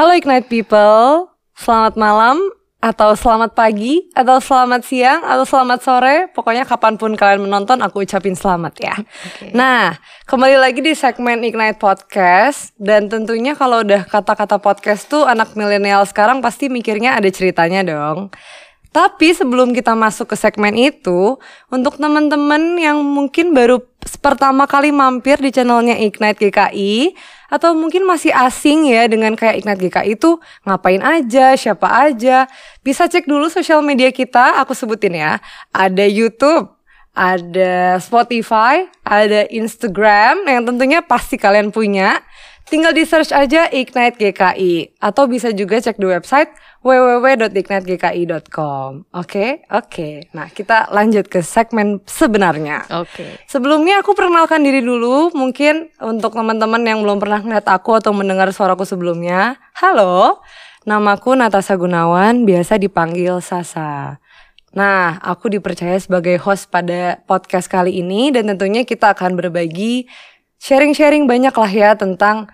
Halo 0.00 0.16
Ignite 0.16 0.48
People, 0.48 1.28
selamat 1.52 2.00
malam 2.00 2.40
atau 2.80 3.12
selamat 3.12 3.52
pagi 3.52 4.08
atau 4.16 4.40
selamat 4.40 4.80
siang 4.80 5.20
atau 5.20 5.44
selamat 5.44 5.84
sore, 5.84 6.16
pokoknya 6.32 6.64
kapan 6.64 6.96
pun 6.96 7.12
kalian 7.12 7.44
menonton 7.44 7.76
aku 7.84 8.08
ucapin 8.08 8.32
selamat 8.32 8.80
ya. 8.80 8.96
Okay. 8.96 9.52
Nah, 9.52 10.00
kembali 10.24 10.56
lagi 10.56 10.80
di 10.80 10.96
segmen 10.96 11.44
Ignite 11.44 11.76
Podcast 11.76 12.72
dan 12.80 13.12
tentunya 13.12 13.52
kalau 13.52 13.84
udah 13.84 14.08
kata-kata 14.08 14.56
podcast 14.56 15.04
tuh 15.04 15.28
anak 15.28 15.52
milenial 15.52 16.08
sekarang 16.08 16.40
pasti 16.40 16.72
mikirnya 16.72 17.20
ada 17.20 17.28
ceritanya 17.28 17.84
dong. 17.84 18.32
Tapi 18.96 19.36
sebelum 19.36 19.76
kita 19.76 19.92
masuk 19.92 20.32
ke 20.32 20.36
segmen 20.40 20.80
itu, 20.80 21.36
untuk 21.68 22.00
teman-teman 22.00 22.74
yang 22.80 23.04
mungkin 23.04 23.52
baru 23.52 23.84
pertama 24.24 24.64
kali 24.64 24.96
mampir 24.96 25.36
di 25.38 25.52
channelnya 25.52 26.00
Ignite 26.00 26.40
GKI 26.40 27.14
atau 27.50 27.74
mungkin 27.74 28.06
masih 28.06 28.30
asing 28.30 28.86
ya 28.86 29.10
dengan 29.10 29.34
kayak 29.34 29.60
Ignite 29.60 29.82
GKI 29.90 30.14
itu 30.14 30.38
ngapain 30.62 31.02
aja, 31.02 31.58
siapa 31.58 31.90
aja, 31.90 32.46
bisa 32.86 33.10
cek 33.10 33.26
dulu 33.26 33.50
sosial 33.50 33.82
media 33.82 34.14
kita, 34.14 34.62
aku 34.62 34.72
sebutin 34.72 35.18
ya. 35.18 35.42
Ada 35.74 36.06
YouTube, 36.06 36.70
ada 37.10 37.98
Spotify, 37.98 38.86
ada 39.02 39.50
Instagram 39.50 40.46
yang 40.46 40.62
tentunya 40.62 41.02
pasti 41.02 41.34
kalian 41.34 41.74
punya. 41.74 42.22
Tinggal 42.70 42.94
di 42.94 43.02
search 43.02 43.34
aja 43.34 43.66
Ignite 43.66 44.14
GKI 44.14 45.02
atau 45.02 45.26
bisa 45.26 45.50
juga 45.50 45.82
cek 45.82 45.98
di 45.98 46.06
website 46.06 46.54
www.ignitegki.com. 46.86 49.10
Oke, 49.10 49.10
okay? 49.10 49.66
oke. 49.74 49.90
Okay. 49.90 50.30
Nah, 50.30 50.46
kita 50.54 50.86
lanjut 50.94 51.26
ke 51.26 51.42
segmen 51.42 51.98
sebenarnya. 52.06 52.86
Oke. 52.94 53.10
Okay. 53.10 53.42
Sebelumnya 53.50 53.98
aku 53.98 54.14
perkenalkan 54.14 54.62
diri 54.62 54.86
dulu, 54.86 55.34
mungkin 55.34 55.90
untuk 55.98 56.30
teman-teman 56.30 56.78
yang 56.86 57.02
belum 57.02 57.18
pernah 57.18 57.42
ngeliat 57.42 57.66
aku 57.66 57.98
atau 57.98 58.14
mendengar 58.14 58.46
suaraku 58.54 58.86
sebelumnya. 58.86 59.58
Halo, 59.74 60.38
namaku 60.86 61.34
Natasha 61.34 61.74
Gunawan, 61.74 62.46
biasa 62.46 62.78
dipanggil 62.78 63.42
Sasa. 63.42 64.22
Nah, 64.78 65.18
aku 65.26 65.50
dipercaya 65.50 65.98
sebagai 65.98 66.38
host 66.38 66.70
pada 66.70 67.18
podcast 67.26 67.66
kali 67.66 67.98
ini 67.98 68.30
dan 68.30 68.46
tentunya 68.46 68.86
kita 68.86 69.18
akan 69.18 69.34
berbagi 69.34 70.06
sharing-sharing 70.62 71.26
banyak 71.26 71.50
lah 71.50 71.72
ya 71.74 71.98
tentang 71.98 72.46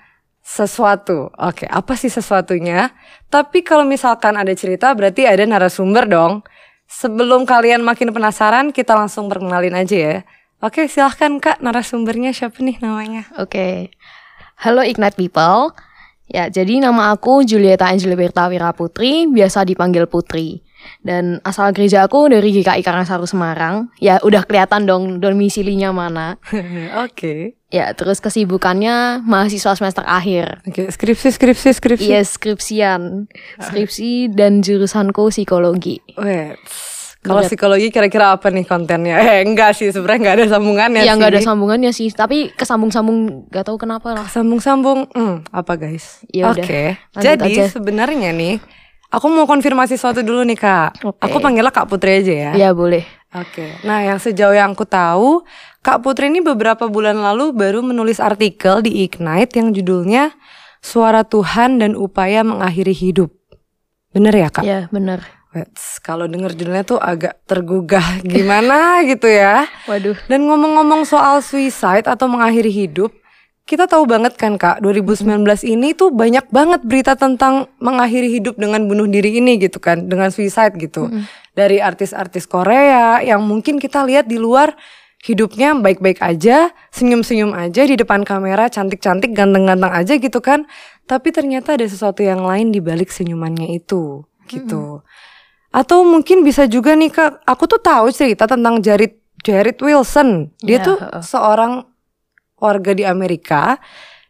sesuatu. 0.47 1.35
Oke, 1.35 1.67
apa 1.67 1.99
sih 1.99 2.07
sesuatunya? 2.07 2.95
Tapi 3.27 3.67
kalau 3.67 3.83
misalkan 3.83 4.39
ada 4.39 4.55
cerita 4.55 4.95
berarti 4.95 5.27
ada 5.27 5.43
narasumber 5.43 6.07
dong. 6.07 6.47
Sebelum 6.87 7.43
kalian 7.43 7.83
makin 7.83 8.15
penasaran, 8.15 8.71
kita 8.71 8.95
langsung 8.95 9.27
perkenalin 9.27 9.75
aja 9.75 9.97
ya. 9.99 10.17
Oke, 10.63 10.87
silahkan 10.87 11.43
Kak, 11.43 11.59
narasumbernya 11.59 12.31
siapa 12.31 12.63
nih 12.63 12.79
namanya? 12.79 13.27
Oke. 13.43 13.91
Halo 14.63 14.87
Ignite 14.87 15.19
People. 15.19 15.75
Ya, 16.31 16.47
jadi 16.47 16.79
nama 16.79 17.11
aku 17.11 17.43
Julieta 17.43 17.91
Angeliberta 17.91 18.47
Wira 18.47 18.71
Putri, 18.71 19.27
biasa 19.27 19.67
dipanggil 19.67 20.07
Putri. 20.07 20.63
Dan 21.03 21.39
asal 21.43 21.71
gereja 21.73 22.05
aku 22.07 22.29
dari 22.31 22.51
GKI 22.51 22.83
Karangsaru 22.83 23.27
Semarang. 23.29 23.91
Ya 24.03 24.19
udah 24.23 24.45
kelihatan 24.45 24.85
dong 24.85 25.23
domisilinya 25.23 25.91
mana. 25.91 26.37
Oke. 26.53 26.63
okay. 27.07 27.41
Ya 27.67 27.91
terus 27.99 28.23
kesibukannya 28.23 29.27
mahasiswa 29.27 29.75
semester 29.75 30.07
akhir. 30.07 30.63
Oke, 30.65 30.87
okay. 30.87 30.95
skripsi 30.95 31.35
skripsi 31.35 31.69
skripsi. 31.75 32.09
Iya 32.09 32.23
skripsian, 32.23 33.27
skripsi 33.59 34.31
dan 34.31 34.63
jurusanku 34.63 35.35
psikologi. 35.35 35.99
Wait. 36.15 36.63
Kalau 37.27 37.43
psikologi 37.43 37.89
kira-kira 37.91 38.39
apa 38.39 38.49
nih 38.55 38.65
kontennya? 38.65 39.19
Eh 39.27 39.43
enggak 39.43 39.75
sih 39.75 39.91
sebenarnya 39.91 40.21
nggak 40.23 40.37
ada 40.39 40.47
sambungannya 40.47 41.01
ya, 41.03 41.13
sih. 41.13 41.19
nggak 41.19 41.33
ada 41.35 41.43
sambungannya 41.43 41.91
sih, 41.91 42.09
tapi 42.15 42.55
kesambung-sambung 42.55 43.51
gak 43.51 43.67
tahu 43.67 43.77
kenapa 43.77 44.15
lah. 44.15 44.27
Sambung-sambung, 44.31 45.11
hmm, 45.11 45.51
apa 45.51 45.73
guys? 45.75 46.23
Ya 46.31 46.55
Oke. 46.55 46.63
Okay. 46.63 46.87
Jadi 47.19 47.67
sebenarnya 47.67 48.31
nih 48.31 48.63
Aku 49.17 49.33
mau 49.33 49.49
konfirmasi 49.49 49.97
sesuatu 49.97 50.21
dulu 50.21 50.45
nih 50.45 50.61
kak. 50.61 51.01
Okay. 51.01 51.25
Aku 51.25 51.41
panggilnya 51.41 51.73
Kak 51.73 51.89
Putri 51.89 52.21
aja 52.21 52.35
ya. 52.37 52.51
Iya 52.53 52.71
boleh. 52.77 53.09
Oke. 53.33 53.65
Okay. 53.65 53.71
Nah 53.89 54.05
yang 54.05 54.21
sejauh 54.21 54.53
yang 54.53 54.77
aku 54.77 54.85
tahu, 54.85 55.41
Kak 55.81 56.05
Putri 56.05 56.29
ini 56.29 56.45
beberapa 56.45 56.85
bulan 56.85 57.17
lalu 57.17 57.57
baru 57.57 57.81
menulis 57.81 58.21
artikel 58.21 58.85
di 58.85 59.09
Ignite 59.09 59.57
yang 59.57 59.73
judulnya 59.73 60.37
Suara 60.85 61.25
Tuhan 61.25 61.81
dan 61.81 61.97
Upaya 61.97 62.45
Mengakhiri 62.45 62.93
Hidup. 62.93 63.33
Bener 64.13 64.33
ya 64.37 64.49
kak? 64.53 64.65
Iya 64.65 64.81
bener. 64.93 65.25
Kalau 66.05 66.29
denger 66.29 66.53
judulnya 66.53 66.85
tuh 66.85 67.01
agak 67.01 67.41
tergugah 67.49 68.21
gimana 68.21 68.99
gitu 69.11 69.29
ya. 69.29 69.65
Waduh. 69.89 70.17
Dan 70.29 70.45
ngomong-ngomong 70.45 71.09
soal 71.09 71.41
suicide 71.41 72.05
atau 72.05 72.29
mengakhiri 72.29 72.69
hidup, 72.69 73.15
kita 73.67 73.91
tahu 73.91 74.07
banget 74.07 74.39
kan 74.39 74.55
kak 74.55 74.79
2019 74.79 75.43
ini 75.67 75.91
tuh 75.99 76.15
banyak 76.15 76.47
banget 76.55 76.87
berita 76.87 77.19
tentang 77.19 77.67
mengakhiri 77.83 78.39
hidup 78.39 78.55
dengan 78.55 78.87
bunuh 78.87 79.11
diri 79.11 79.43
ini 79.43 79.59
gitu 79.59 79.83
kan 79.83 80.07
dengan 80.07 80.31
suicide 80.31 80.79
gitu. 80.79 81.11
Mm 81.11 81.27
dari 81.57 81.81
artis-artis 81.81 82.45
Korea 82.45 83.25
yang 83.25 83.41
mungkin 83.41 83.81
kita 83.81 84.05
lihat 84.05 84.29
di 84.29 84.37
luar 84.37 84.77
hidupnya 85.25 85.73
baik-baik 85.73 86.21
aja 86.21 86.69
senyum-senyum 86.93 87.57
aja 87.57 87.81
di 87.89 87.97
depan 87.97 88.29
kamera 88.29 88.69
cantik-cantik 88.69 89.33
ganteng-ganteng 89.33 89.89
aja 89.89 90.21
gitu 90.21 90.45
kan. 90.45 90.69
Tapi 91.09 91.33
ternyata 91.33 91.81
ada 91.81 91.89
sesuatu 91.89 92.21
yang 92.21 92.45
lain 92.45 92.77
di 92.77 92.85
balik 92.85 93.09
senyumannya 93.09 93.73
itu 93.73 94.29
gitu. 94.53 95.01
Mm 95.01 95.01
-hmm. 95.01 95.81
atau 95.81 96.05
mungkin 96.05 96.45
bisa 96.45 96.69
juga 96.69 96.93
nih 96.93 97.09
kak 97.09 97.49
aku 97.49 97.65
tuh 97.65 97.81
tahu 97.81 98.13
cerita 98.13 98.45
tentang 98.45 98.85
Jared 98.85 99.17
Jared 99.41 99.81
Wilson. 99.81 100.53
Dia 100.61 100.77
yeah. 100.77 100.85
tuh 100.85 100.97
seorang 101.25 101.89
warga 102.61 102.93
di 102.97 103.05
Amerika. 103.05 103.81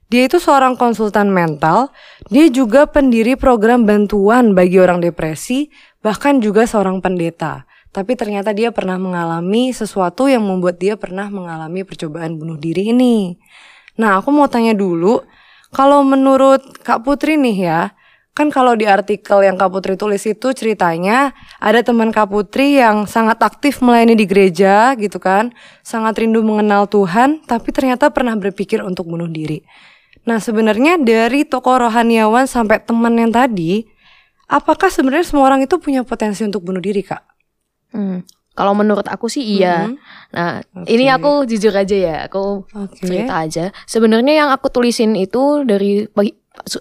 Dia 0.07 0.31
itu 0.31 0.39
seorang 0.39 0.79
konsultan 0.79 1.35
mental, 1.35 1.91
dia 2.31 2.47
juga 2.47 2.87
pendiri 2.87 3.35
program 3.35 3.83
bantuan 3.83 4.55
bagi 4.55 4.79
orang 4.79 5.03
depresi, 5.03 5.67
bahkan 5.99 6.39
juga 6.39 6.63
seorang 6.63 7.03
pendeta. 7.03 7.67
Tapi 7.91 8.15
ternyata 8.15 8.55
dia 8.55 8.71
pernah 8.71 9.01
mengalami 9.01 9.75
sesuatu 9.75 10.31
yang 10.31 10.47
membuat 10.47 10.79
dia 10.79 10.95
pernah 10.95 11.27
mengalami 11.27 11.83
percobaan 11.83 12.39
bunuh 12.39 12.55
diri 12.55 12.95
ini. 12.95 13.35
Nah, 13.99 14.21
aku 14.23 14.31
mau 14.31 14.47
tanya 14.47 14.77
dulu, 14.77 15.27
kalau 15.75 16.07
menurut 16.07 16.63
Kak 16.87 17.03
Putri 17.03 17.35
nih 17.35 17.57
ya, 17.57 17.96
Kan 18.37 18.53
kalau 18.53 18.77
di 18.77 18.85
artikel 18.85 19.41
yang 19.49 19.57
Kak 19.57 19.73
Putri 19.73 19.97
tulis 19.97 20.21
itu 20.29 20.53
ceritanya 20.53 21.33
ada 21.57 21.81
teman 21.81 22.13
Kak 22.13 22.29
Putri 22.29 22.77
yang 22.77 23.09
sangat 23.09 23.41
aktif 23.41 23.81
melayani 23.81 24.13
di 24.13 24.29
gereja 24.29 24.93
gitu 25.01 25.17
kan, 25.17 25.57
sangat 25.81 26.21
rindu 26.21 26.45
mengenal 26.45 26.85
Tuhan, 26.85 27.41
tapi 27.49 27.73
ternyata 27.73 28.13
pernah 28.13 28.37
berpikir 28.37 28.85
untuk 28.85 29.09
bunuh 29.09 29.25
diri. 29.25 29.65
Nah 30.29 30.37
sebenarnya 30.37 31.01
dari 31.01 31.49
tokoh 31.49 31.89
rohaniawan 31.89 32.45
sampai 32.45 32.77
teman 32.85 33.17
yang 33.17 33.33
tadi, 33.33 33.89
apakah 34.53 34.93
sebenarnya 34.93 35.33
semua 35.33 35.49
orang 35.49 35.65
itu 35.65 35.81
punya 35.81 36.05
potensi 36.05 36.45
untuk 36.45 36.61
bunuh 36.61 36.85
diri 36.85 37.01
kak? 37.01 37.25
Hmm. 37.97 38.21
Kalau 38.57 38.73
menurut 38.73 39.05
aku 39.05 39.29
sih 39.29 39.45
iya. 39.45 39.85
Mm 39.85 39.89
-hmm. 39.93 39.97
Nah, 40.33 40.53
okay. 40.65 40.97
ini 40.97 41.13
aku 41.13 41.45
jujur 41.45 41.77
aja 41.77 41.97
ya, 41.97 42.17
aku 42.25 42.65
okay. 42.73 43.05
cerita 43.05 43.35
aja. 43.45 43.65
Sebenarnya 43.85 44.45
yang 44.45 44.49
aku 44.49 44.73
tulisin 44.73 45.13
itu 45.13 45.61
dari 45.69 46.09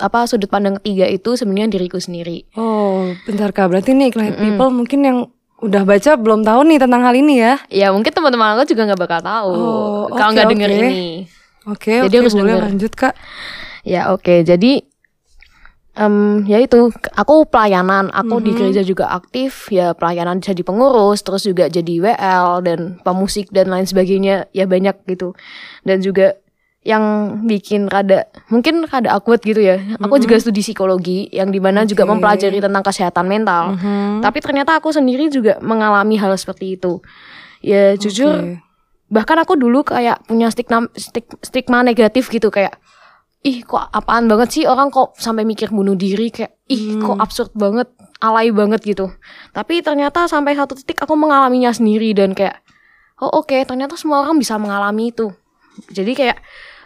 apa 0.01 0.25
sudut 0.25 0.49
pandang 0.49 0.79
ketiga 0.81 1.05
itu 1.07 1.35
sebenarnya 1.35 1.75
diriku 1.75 1.99
sendiri. 1.99 2.47
Oh, 2.57 3.11
bentar 3.27 3.51
kak. 3.51 3.69
Berarti 3.69 3.93
nih 3.93 4.09
client 4.09 4.35
mm 4.35 4.39
-hmm. 4.39 4.47
people 4.55 4.71
mungkin 4.71 4.99
yang 5.03 5.17
udah 5.63 5.83
baca 5.87 6.11
belum 6.19 6.43
tahu 6.43 6.61
nih 6.67 6.79
tentang 6.81 7.01
hal 7.03 7.15
ini 7.15 7.39
ya? 7.39 7.55
Ya 7.71 7.87
mungkin 7.95 8.11
teman-teman 8.11 8.59
aku 8.59 8.69
juga 8.69 8.91
nggak 8.91 9.01
bakal 9.01 9.19
tahu 9.23 9.53
oh, 9.55 10.05
kalau 10.13 10.31
nggak 10.35 10.47
okay, 10.47 10.53
denger 10.55 10.69
okay. 10.69 10.79
ini. 10.79 10.93
Oke, 11.65 11.79
okay, 11.81 11.97
jadi 12.05 12.15
okay, 12.15 12.21
harus 12.21 12.35
boleh 12.37 12.53
denger. 12.53 12.65
lanjut 12.69 12.93
kak. 12.93 13.13
Ya 13.85 14.01
oke, 14.09 14.21
okay. 14.21 14.39
jadi 14.41 14.73
um, 15.97 16.43
ya 16.45 16.61
itu 16.61 16.91
aku 17.15 17.47
pelayanan, 17.49 18.11
aku 18.11 18.37
mm 18.37 18.39
-hmm. 18.41 18.45
di 18.45 18.51
gereja 18.53 18.81
juga 18.85 19.09
aktif 19.09 19.71
ya 19.73 19.95
pelayanan 19.97 20.43
jadi 20.43 20.61
pengurus, 20.61 21.23
terus 21.25 21.47
juga 21.47 21.71
jadi 21.71 22.03
WL 22.03 22.61
dan 22.61 22.79
pemusik 23.01 23.49
dan 23.49 23.71
lain 23.71 23.87
sebagainya 23.87 24.51
ya 24.51 24.69
banyak 24.69 24.93
gitu 25.09 25.33
dan 25.87 26.03
juga 26.03 26.37
yang 26.85 27.03
bikin 27.49 27.89
rada 27.89 28.29
mungkin 28.53 28.85
rada 28.85 29.17
awkward 29.17 29.41
gitu 29.41 29.57
ya. 29.57 29.81
Mm-hmm. 29.81 30.05
Aku 30.05 30.21
juga 30.21 30.37
studi 30.37 30.61
psikologi 30.61 31.25
yang 31.33 31.49
di 31.49 31.57
mana 31.57 31.81
okay. 31.81 31.97
juga 31.97 32.05
mempelajari 32.05 32.61
tentang 32.61 32.85
kesehatan 32.85 33.25
mental. 33.25 33.73
Mm-hmm. 33.73 34.21
Tapi 34.21 34.37
ternyata 34.37 34.77
aku 34.77 34.93
sendiri 34.93 35.33
juga 35.33 35.57
mengalami 35.65 36.13
hal 36.21 36.37
seperti 36.37 36.77
itu. 36.77 37.01
Ya 37.65 37.97
jujur 37.97 38.37
okay. 38.37 38.61
bahkan 39.09 39.41
aku 39.41 39.57
dulu 39.57 39.81
kayak 39.81 40.21
punya 40.29 40.53
stigma 40.53 40.85
stig, 40.93 41.25
stigma 41.41 41.81
negatif 41.81 42.29
gitu 42.29 42.53
kayak 42.53 42.77
ih 43.41 43.65
kok 43.65 43.89
apaan 43.89 44.29
banget 44.29 44.49
sih 44.53 44.63
orang 44.69 44.93
kok 44.93 45.17
sampai 45.17 45.41
mikir 45.41 45.73
bunuh 45.73 45.97
diri 45.97 46.29
kayak 46.29 46.53
ih 46.69 46.97
mm. 46.97 47.01
kok 47.01 47.17
absurd 47.17 47.49
banget 47.57 47.89
alay 48.21 48.53
banget 48.53 48.85
gitu. 48.85 49.09
Tapi 49.57 49.81
ternyata 49.81 50.29
sampai 50.29 50.53
satu 50.53 50.77
titik 50.77 51.01
aku 51.01 51.17
mengalaminya 51.17 51.73
sendiri 51.73 52.13
dan 52.13 52.37
kayak 52.37 52.61
oh 53.17 53.41
oke 53.41 53.49
okay, 53.49 53.65
ternyata 53.65 53.97
semua 53.97 54.21
orang 54.21 54.37
bisa 54.37 54.61
mengalami 54.61 55.09
itu. 55.09 55.33
Jadi 55.89 56.13
kayak 56.13 56.37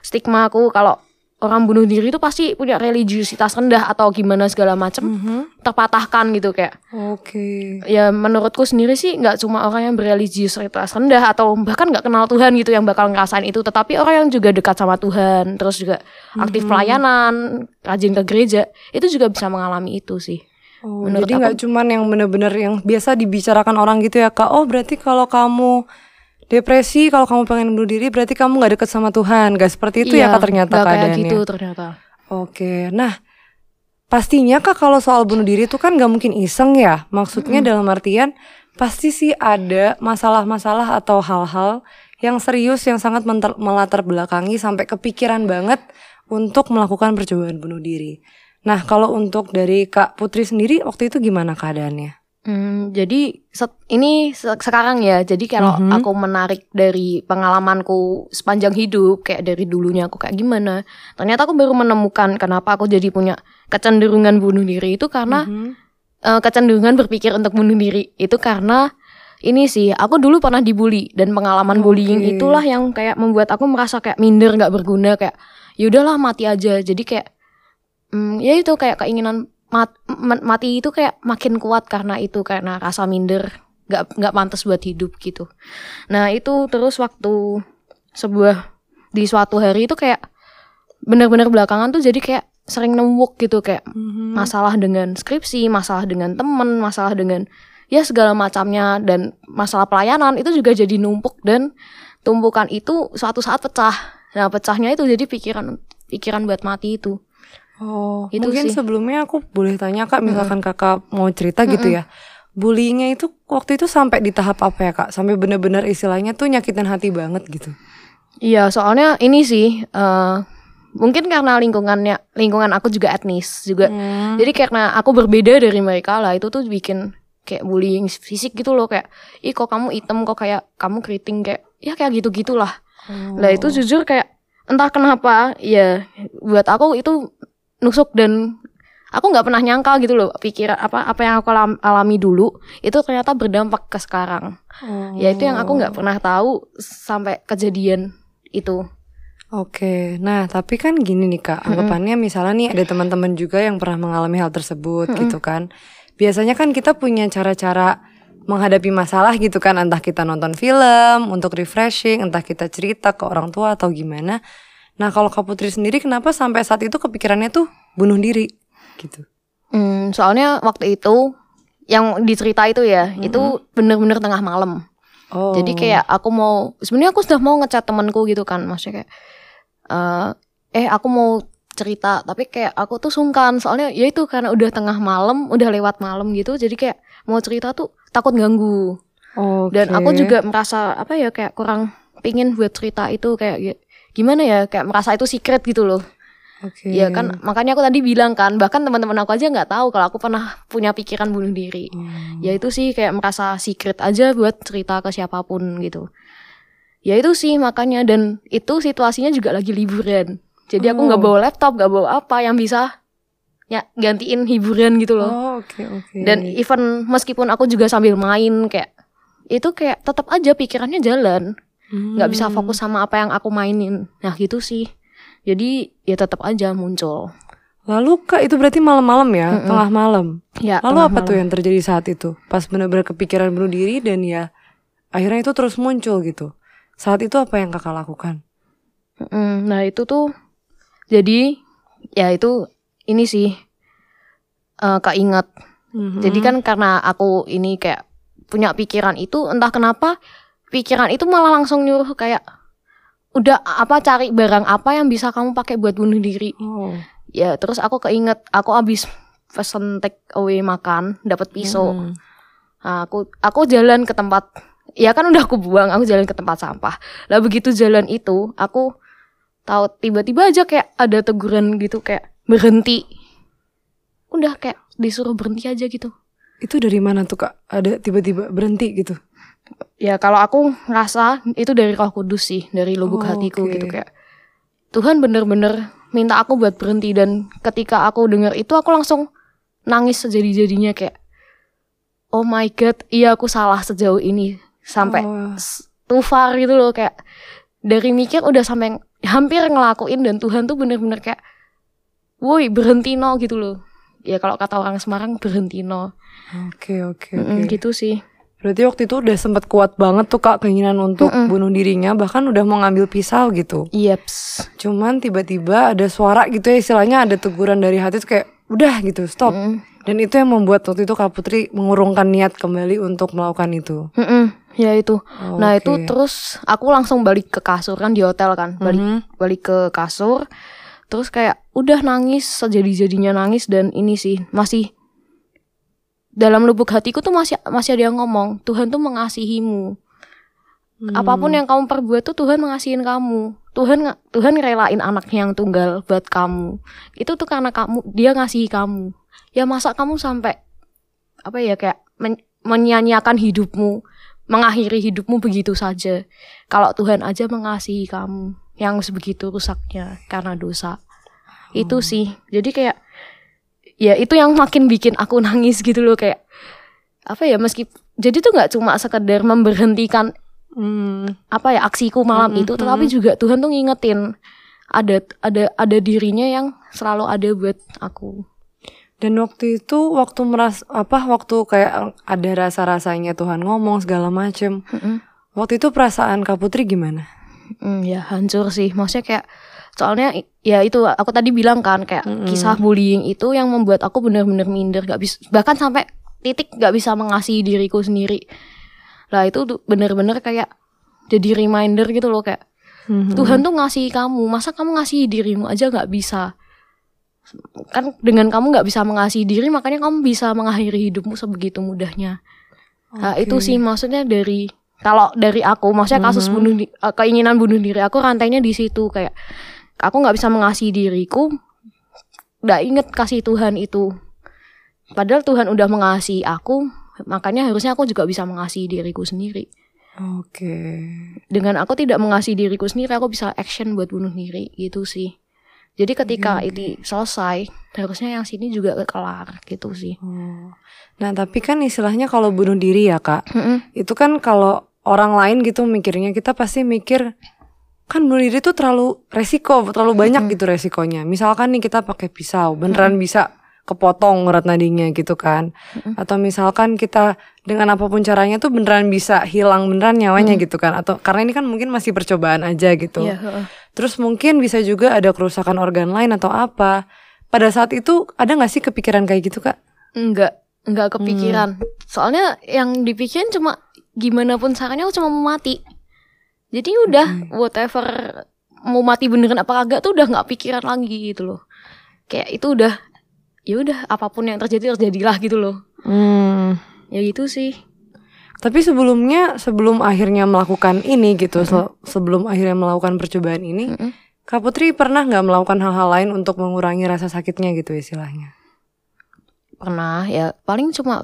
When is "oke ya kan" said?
196.59-197.39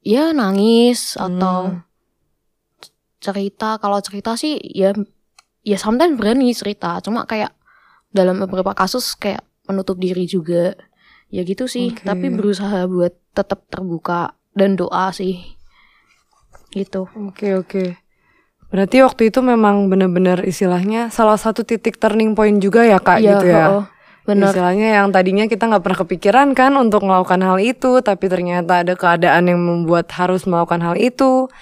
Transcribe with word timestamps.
ya 0.00 0.32
nangis 0.32 1.12
atau 1.20 1.76
c- 1.76 1.84
cerita 3.22 3.78
kalau 3.78 4.02
cerita 4.02 4.34
sih 4.34 4.58
ya 4.58 4.90
ya 5.62 5.78
sometimes 5.78 6.18
berani 6.18 6.50
cerita 6.50 6.98
cuma 6.98 7.22
kayak 7.22 7.54
dalam 8.10 8.42
beberapa 8.42 8.74
kasus 8.74 9.14
kayak 9.14 9.46
menutup 9.70 9.94
diri 9.96 10.26
juga 10.26 10.74
ya 11.30 11.46
gitu 11.46 11.70
sih 11.70 11.94
Oke. 11.94 12.02
tapi 12.02 12.28
berusaha 12.28 12.84
buat 12.90 13.14
tetap 13.32 13.64
terbuka 13.70 14.34
dan 14.52 14.74
doa 14.74 15.14
sih 15.14 15.38
gitu 16.72 17.06
Oke 17.14 17.52
oke. 17.54 17.84
Berarti 18.72 19.04
waktu 19.04 19.28
itu 19.28 19.44
memang 19.44 19.92
benar-benar 19.92 20.48
istilahnya 20.48 21.12
salah 21.12 21.36
satu 21.36 21.60
titik 21.60 22.00
turning 22.00 22.32
point 22.32 22.56
juga 22.56 22.80
ya 22.88 22.96
kak 22.96 23.20
Iya, 23.20 23.36
gitu 23.36 23.46
ya. 23.52 23.66
heeh, 23.68 23.84
bener 24.24 24.48
Istilahnya 24.48 24.88
yang 24.96 25.12
tadinya 25.12 25.44
kita 25.44 25.68
nggak 25.68 25.84
pernah 25.84 25.98
kepikiran 26.00 26.48
kan 26.56 26.72
untuk 26.80 27.04
melakukan 27.04 27.44
hal 27.44 27.60
itu, 27.60 28.00
tapi 28.00 28.32
ternyata 28.32 28.80
ada 28.80 28.96
keadaan 28.96 29.52
yang 29.52 29.60
membuat 29.60 30.08
harus 30.16 30.48
melakukan 30.48 30.80
hal 30.80 30.96
itu. 30.96 31.52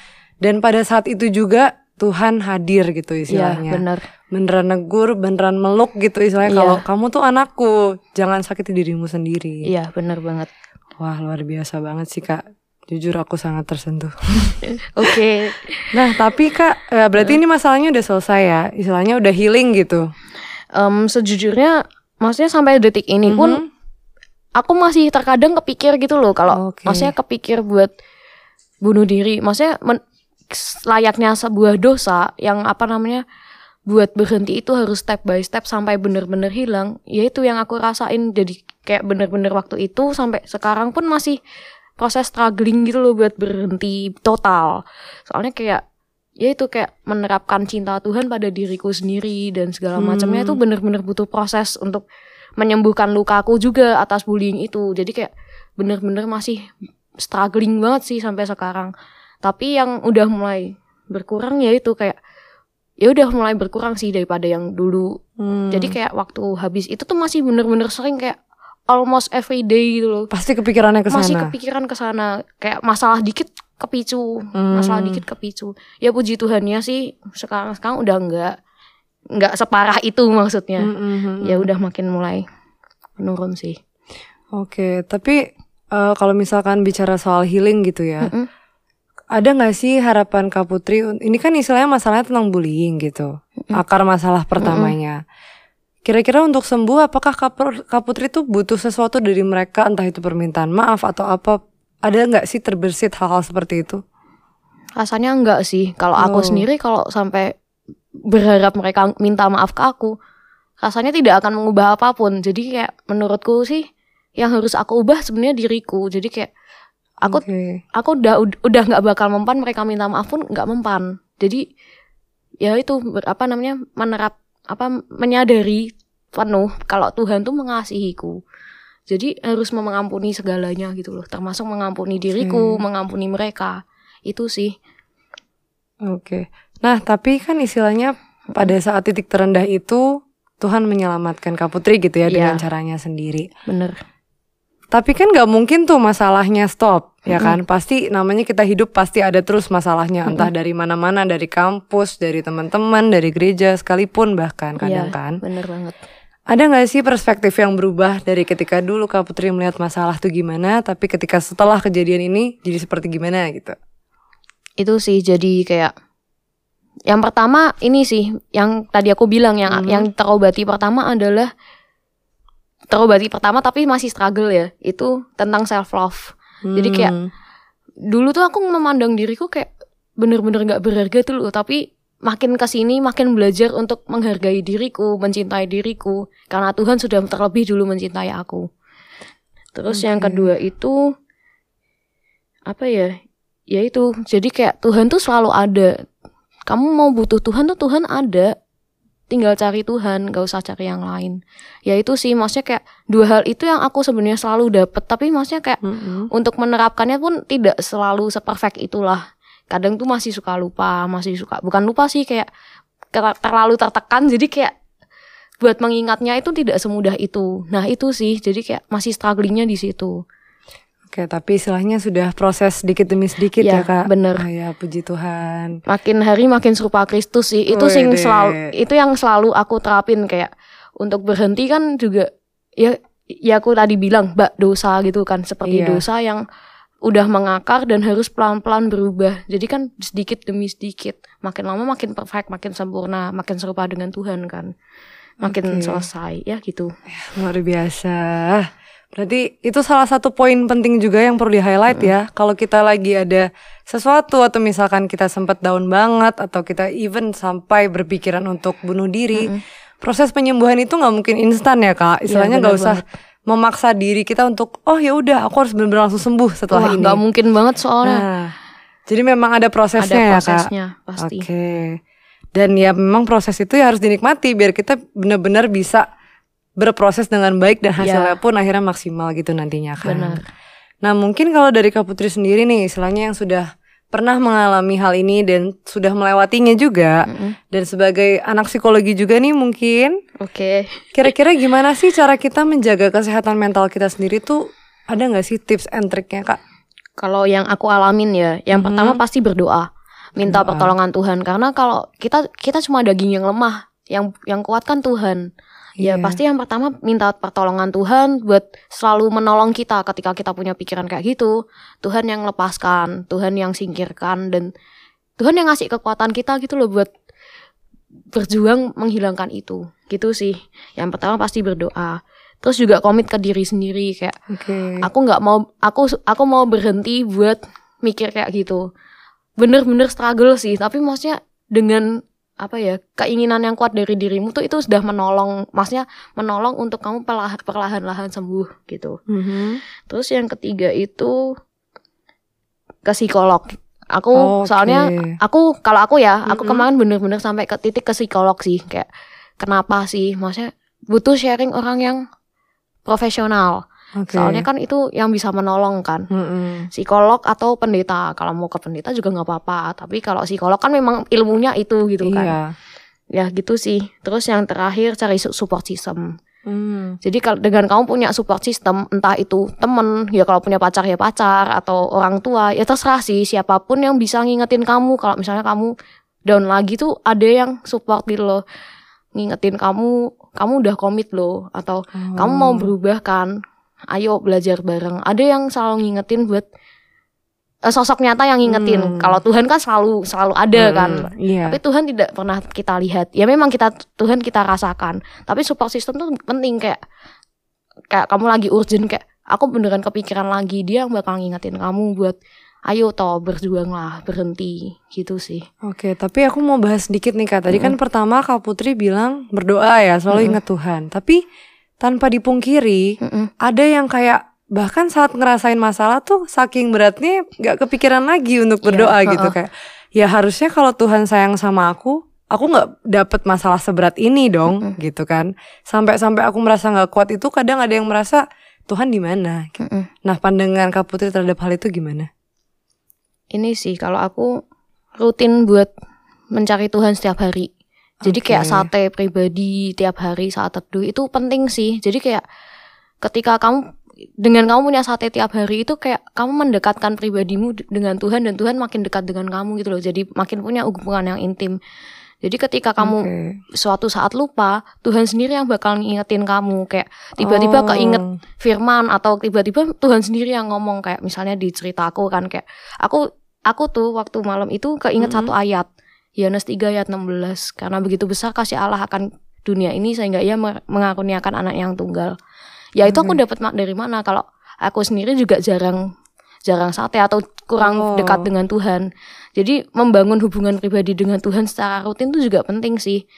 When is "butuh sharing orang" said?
351.03-351.99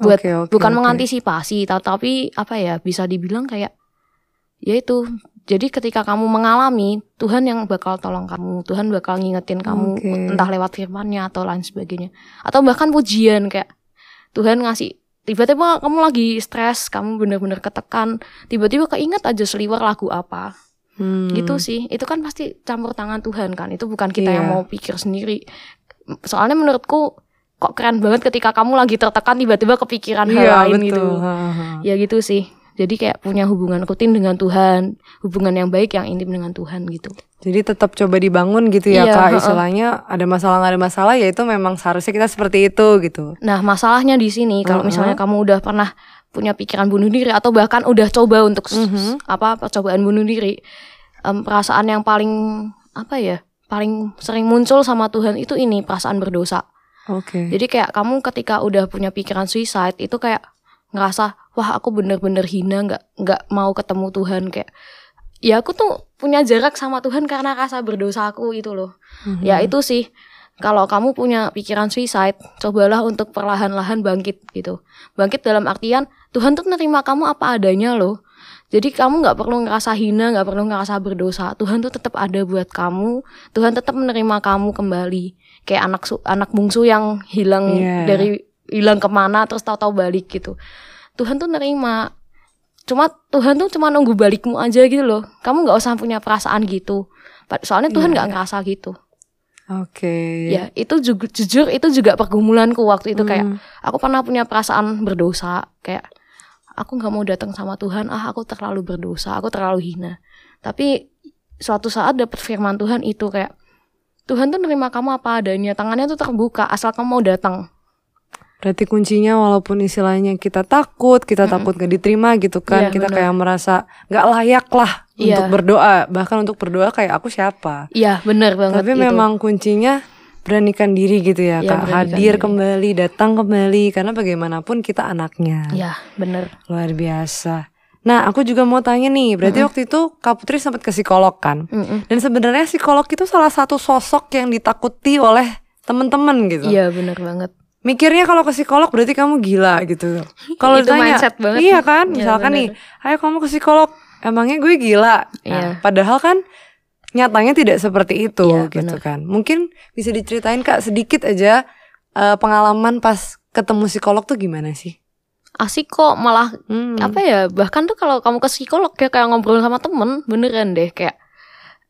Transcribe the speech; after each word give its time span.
Buat 0.00 0.20
Oke, 0.20 0.30
oke, 0.34 0.50
bukan 0.52 0.72
oke. 0.72 0.76
mengantisipasi 0.80 1.64
tapi 1.68 2.28
apa 2.36 2.54
ya 2.60 2.74
bisa 2.80 3.08
dibilang 3.08 3.48
kayak 3.48 3.72
ya 4.60 4.76
itu 4.76 5.08
jadi 5.44 5.66
ketika 5.68 6.02
kamu 6.02 6.24
mengalami 6.24 7.00
Tuhan 7.16 7.42
yang 7.42 7.64
bakal 7.64 7.96
tolong 7.96 8.24
kamu 8.24 8.62
Tuhan 8.62 8.88
bakal 8.88 9.18
ngingetin 9.18 9.58
kamu 9.58 9.96
Oke. 9.96 10.32
entah 10.32 10.46
lewat 10.46 10.74
firmannya 10.74 11.24
atau 11.24 11.42
lain 11.42 11.60
sebagainya 11.60 12.10
atau 12.40 12.60
bahkan 12.60 12.88
pujian 12.88 13.46
kayak 13.46 13.72
Tuhan 14.30 14.60
ngasih 14.60 14.94
tiba-tiba 15.22 15.78
kamu 15.78 15.98
lagi 16.00 16.28
stres 16.38 16.88
kamu 16.88 17.18
bener-bener 17.18 17.58
ketekan 17.58 18.18
tiba-tiba 18.46 18.86
keinget 18.86 19.22
aja 19.22 19.44
seliwer 19.44 19.78
lagu 19.78 20.08
apa 20.08 20.56
Hmm. 20.90 21.32
gitu 21.32 21.56
sih 21.56 21.88
itu 21.88 22.04
kan 22.04 22.20
pasti 22.20 22.60
campur 22.60 22.92
tangan 22.92 23.20
Tuhan 23.20 23.56
kan 23.56 23.72
itu 23.72 23.88
bukan 23.88 24.12
kita 24.12 24.28
yang 24.28 24.44
Iya. 24.44 24.52
mau 24.52 24.62
pikir 24.62 24.94
sendiri 24.94 25.48
soalnya 26.20 26.52
menurutku 26.54 27.16
kok 27.56 27.72
keren 27.72 28.00
banget 28.00 28.20
ketika 28.22 28.52
kamu 28.52 28.76
lagi 28.76 28.96
tertekan 28.96 29.32
tiba-tiba 29.34 29.76
kepikiran 29.76 30.28
hal 30.28 30.36
Iya, 30.38 30.52
lain 30.60 30.72
betul. 30.76 30.84
gitu 30.84 31.04
Ha, 31.16 31.32
ha. 31.32 31.66
ya 31.80 31.94
gitu 31.96 32.20
sih 32.20 32.52
jadi 32.80 32.94
kayak 32.96 33.16
punya 33.20 33.44
hubungan 33.44 33.84
rutin 33.84 34.10
dengan 34.10 34.34
Tuhan 34.34 34.96
hubungan 35.20 35.52
yang 35.52 35.68
baik 35.68 35.92
yang 35.92 36.08
intim 36.08 36.32
dengan 36.32 36.50
Tuhan 36.50 36.88
gitu 36.88 37.12
Jadi 37.40 37.60
tetap 37.66 37.92
coba 37.94 38.16
dibangun 38.16 38.68
gitu 38.68 38.88
ya 38.88 39.04
Iya, 39.04 39.16
kak. 39.16 39.40
Istilahnya 39.40 40.04
ada 40.04 40.24
masalah 40.24 40.60
nggak 40.60 40.72
ada 40.72 40.80
masalah 40.82 41.14
ya 41.16 41.24
itu 41.26 41.40
memang 41.42 41.76
seharusnya 41.76 42.12
kita 42.12 42.26
seperti 42.26 42.68
itu 42.68 42.86
gitu. 43.00 43.36
nah 43.40 43.60
masalahnya 43.60 44.16
di 44.16 44.28
sini 44.28 44.60
kalau 44.60 44.80
Uh-uh. 44.80 44.88
misalnya 44.88 45.14
kamu 45.14 45.36
udah 45.40 45.58
pernah 45.60 45.92
punya 46.30 46.52
pikiran 46.52 46.86
bunuh 46.86 47.08
diri 47.08 47.28
atau 47.28 47.50
bahkan 47.50 47.82
udah 47.82 48.06
coba 48.08 48.44
untuk 48.44 48.64
Mhm. 48.66 49.24
apa 49.26 49.56
percobaan 49.56 50.00
bunuh 50.00 50.22
diri 50.22 50.60
em, 51.20 51.40
perasaan 51.40 51.84
yang 51.86 52.00
paling 52.00 52.30
apa 52.92 53.16
ya 53.16 53.38
paling 53.66 54.12
sering 54.16 54.44
muncul 54.44 54.80
sama 54.80 55.08
Tuhan 55.08 55.36
itu 55.36 55.54
ini 55.54 55.80
perasaan 55.80 56.18
berdosa 56.18 56.64
Oke. 57.08 57.48
Jadi 57.48 57.66
kayak 57.66 57.90
kamu 57.90 58.22
ketika 58.22 58.60
udah 58.60 58.86
punya 58.86 59.10
pikiran 59.10 59.44
suicide 59.44 59.96
itu 59.96 60.14
kayak 60.14 60.44
ngerasa 60.90 61.38
wah 61.54 61.68
aku 61.74 61.90
bener-bener 61.90 62.42
hina 62.42 62.82
nggak 62.82 63.02
nggak 63.16 63.40
mau 63.48 63.70
ketemu 63.72 64.06
Tuhan 64.10 64.42
kayak 64.50 64.70
ya 65.40 65.58
aku 65.58 65.72
tuh 65.72 66.04
punya 66.14 66.44
jarak 66.44 66.76
sama 66.76 67.00
Tuhan 67.00 67.24
karena 67.24 67.56
rasa 67.56 67.80
berdosa 67.80 68.28
aku 68.28 68.52
itu 68.52 68.76
loh. 68.76 69.00
Mhm. 69.24 69.40
Ya 69.40 69.56
itu 69.64 69.80
sih 69.80 70.12
kalau 70.60 70.84
kamu 70.84 71.16
punya 71.16 71.48
pikiran 71.50 71.88
suicide 71.88 72.36
cobalah 72.60 73.00
untuk 73.00 73.32
perlahan-lahan 73.32 74.04
bangkit 74.04 74.44
gitu. 74.52 74.84
Bangkit 75.16 75.40
dalam 75.40 75.64
artian 75.64 76.04
Tuhan 76.30 76.52
tuh 76.52 76.68
nerima 76.68 77.00
kamu 77.00 77.24
apa 77.26 77.56
adanya 77.56 77.96
loh. 77.96 78.20
Jadi 78.70 78.94
kamu 78.94 79.24
nggak 79.26 79.34
perlu 79.34 79.66
ngerasa 79.66 79.98
hina, 79.98 80.30
nggak 80.30 80.46
perlu 80.46 80.62
ngerasa 80.70 81.00
berdosa. 81.02 81.58
Tuhan 81.58 81.82
tuh 81.82 81.90
tetap 81.90 82.14
ada 82.14 82.44
buat 82.46 82.70
kamu. 82.70 83.24
Tuhan 83.50 83.74
tetap 83.74 83.98
menerima 83.98 84.38
kamu 84.38 84.70
kembali. 84.70 85.34
Kayak 85.66 85.82
anak 85.90 86.02
su- 86.06 86.22
anak 86.22 86.54
bungsu 86.54 86.86
yang 86.86 87.18
hilang 87.26 87.74
Iya. 87.74 88.06
dari 88.06 88.28
hilang 88.70 89.02
ke 89.02 89.08
mana 89.10 89.44
terus 89.44 89.60
tahu-tahu 89.60 89.92
balik 89.92 90.30
gitu. 90.30 90.54
Tuhan 91.18 91.36
tuh 91.36 91.50
nerima. 91.50 92.14
Cuma 92.86 93.10
Tuhan 93.28 93.58
tuh 93.58 93.68
cuma 93.68 93.90
nunggu 93.92 94.16
balikmu 94.16 94.56
aja 94.56 94.86
gitu 94.86 95.04
loh. 95.04 95.26
Kamu 95.42 95.66
nggak 95.66 95.76
usah 95.76 95.94
punya 95.94 96.18
perasaan 96.18 96.64
gitu. 96.64 97.10
Soalnya 97.60 97.90
Tuhan 97.90 98.14
nggak 98.14 98.30
ngerasa 98.30 98.62
gitu. 98.64 98.94
Oke. 99.70 100.50
Ya 100.50 100.74
itu 100.74 100.98
juga 100.98 101.30
jujur 101.30 101.70
itu 101.70 101.86
juga 101.94 102.18
pergumulanku 102.18 102.82
waktu 102.82 103.14
itu 103.14 103.22
kayak 103.22 103.46
Hmm. 103.46 103.56
aku 103.86 104.02
pernah 104.02 104.18
punya 104.22 104.42
perasaan 104.42 105.06
berdosa 105.06 105.70
kayak 105.86 106.10
aku 106.74 106.98
nggak 106.98 107.12
mau 107.12 107.22
datang 107.22 107.54
sama 107.54 107.78
Tuhan 107.78 108.10
ah 108.10 108.30
aku 108.30 108.42
terlalu 108.42 108.82
berdosa 108.82 109.38
aku 109.38 109.46
terlalu 109.46 109.94
hina 109.94 110.18
tapi 110.58 111.06
suatu 111.62 111.86
saat 111.86 112.18
dapat 112.18 112.40
firman 112.40 112.80
Tuhan 112.82 113.06
itu 113.06 113.30
kayak 113.30 113.54
Tuhan 114.26 114.50
tuh 114.50 114.58
nerima 114.58 114.90
kamu 114.90 115.22
apa 115.22 115.38
adanya 115.38 115.76
tangannya 115.78 116.10
tuh 116.10 116.18
terbuka 116.18 116.66
asal 116.66 116.90
kamu 116.90 117.06
mau 117.06 117.22
datang 117.22 117.70
Berarti 118.60 118.84
kuncinya 118.84 119.34
walaupun 119.34 119.80
istilahnya 119.80 120.36
kita 120.36 120.62
takut, 120.62 121.20
kita 121.20 121.48
takut 121.48 121.72
gak 121.74 121.88
diterima 121.88 122.36
gitu 122.36 122.60
kan, 122.60 122.86
Iya, 122.86 122.90
kita 122.90 123.08
benar. 123.08 123.16
kayak 123.18 123.32
merasa 123.32 123.74
nggak 124.06 124.24
layak 124.30 124.66
lah 124.70 124.92
Iya. 125.14 125.26
untuk 125.34 125.46
berdoa, 125.50 125.94
bahkan 126.06 126.36
untuk 126.38 126.56
berdoa 126.56 126.88
kayak 126.90 127.12
aku 127.14 127.26
siapa. 127.26 127.88
iya 127.90 128.20
benar 128.20 128.54
banget 128.54 128.76
Tapi 128.78 128.92
itu. 128.92 129.00
memang 129.02 129.36
kuncinya 129.36 130.04
beranikan 130.40 130.92
diri 130.92 131.20
gitu 131.20 131.40
ya, 131.40 131.60
Iya, 131.60 131.68
kak. 131.70 131.80
Hadir 131.86 132.36
diri. 132.36 132.38
kembali, 132.38 132.90
datang 132.94 133.32
kembali, 133.34 133.84
karena 133.90 134.12
bagaimanapun 134.12 134.80
kita 134.80 135.04
anaknya. 135.04 135.64
ya 135.70 135.96
benar 136.14 136.52
Luar 136.66 136.92
biasa. 136.92 137.68
Nah, 138.00 138.24
aku 138.24 138.40
juga 138.42 138.64
mau 138.64 138.80
tanya 138.80 139.08
nih, 139.08 139.36
berarti 139.36 139.60
waktu 139.60 139.80
itu 139.84 140.16
Kak 140.16 140.40
Putri 140.40 140.56
sempat 140.56 140.80
ke 140.80 140.88
psikolog 140.88 141.36
kan? 141.36 141.68
Mm-mm. 141.68 142.08
Dan 142.08 142.16
sebenarnya 142.16 142.64
psikolog 142.64 143.04
itu 143.04 143.24
salah 143.24 143.48
satu 143.48 143.76
sosok 143.76 144.32
yang 144.32 144.48
ditakuti 144.48 145.16
oleh 145.16 145.44
teman-teman 145.80 146.48
gitu. 146.48 146.64
iya 146.66 146.88
benar 146.88 147.18
banget 147.18 147.50
Mikirnya 147.80 148.24
kalau 148.24 148.44
ke 148.44 148.52
psikolog 148.52 148.88
berarti 148.88 149.12
kamu 149.12 149.40
gila 149.40 149.80
gitu. 149.84 150.20
Kalau 150.56 150.76
ditanya, 150.78 151.16
mindset 151.16 151.34
banget. 151.36 151.60
iya 151.62 151.80
kan? 151.80 152.06
Iya, 152.06 152.14
Misalkan 152.14 152.50
bener. 152.50 152.60
nih, 152.60 152.68
ayo 153.02 153.16
kamu 153.16 153.36
ke 153.40 153.48
psikolog, 153.48 153.88
emangnya 154.20 154.56
gue 154.58 154.74
gila. 154.76 155.16
Nah, 155.16 155.24
Iya. 155.40 155.68
padahal 155.80 156.18
kan 156.18 156.36
nyatanya 157.10 157.52
tidak 157.52 157.76
seperti 157.76 158.28
itu 158.28 158.44
Iya, 158.46 158.68
gitu 158.68 158.84
bener. 158.86 159.00
kan. 159.00 159.24
Mungkin 159.24 159.58
bisa 159.90 160.10
diceritain 160.10 160.60
Kak 160.60 160.80
sedikit 160.80 161.24
aja 161.24 161.64
eh, 162.10 162.36
pengalaman 162.36 162.98
pas 162.98 163.16
ketemu 163.48 163.86
psikolog 163.86 164.24
tuh 164.24 164.36
gimana 164.36 164.72
sih? 164.72 164.98
asik 165.52 165.90
kok 165.90 166.14
malah 166.14 166.54
Hmm. 166.66 166.94
apa 166.96 167.18
ya 167.20 167.40
bahkan 167.46 167.82
tuh 167.82 167.92
kalau 167.92 168.18
kamu 168.18 168.38
ke 168.38 168.48
psikolog 168.48 168.94
ya 168.94 169.06
kayak 169.06 169.28
ngobrol 169.28 169.58
sama 169.58 169.76
temen 169.76 170.22
beneran 170.24 170.72
deh 170.72 170.88
kayak 170.88 171.18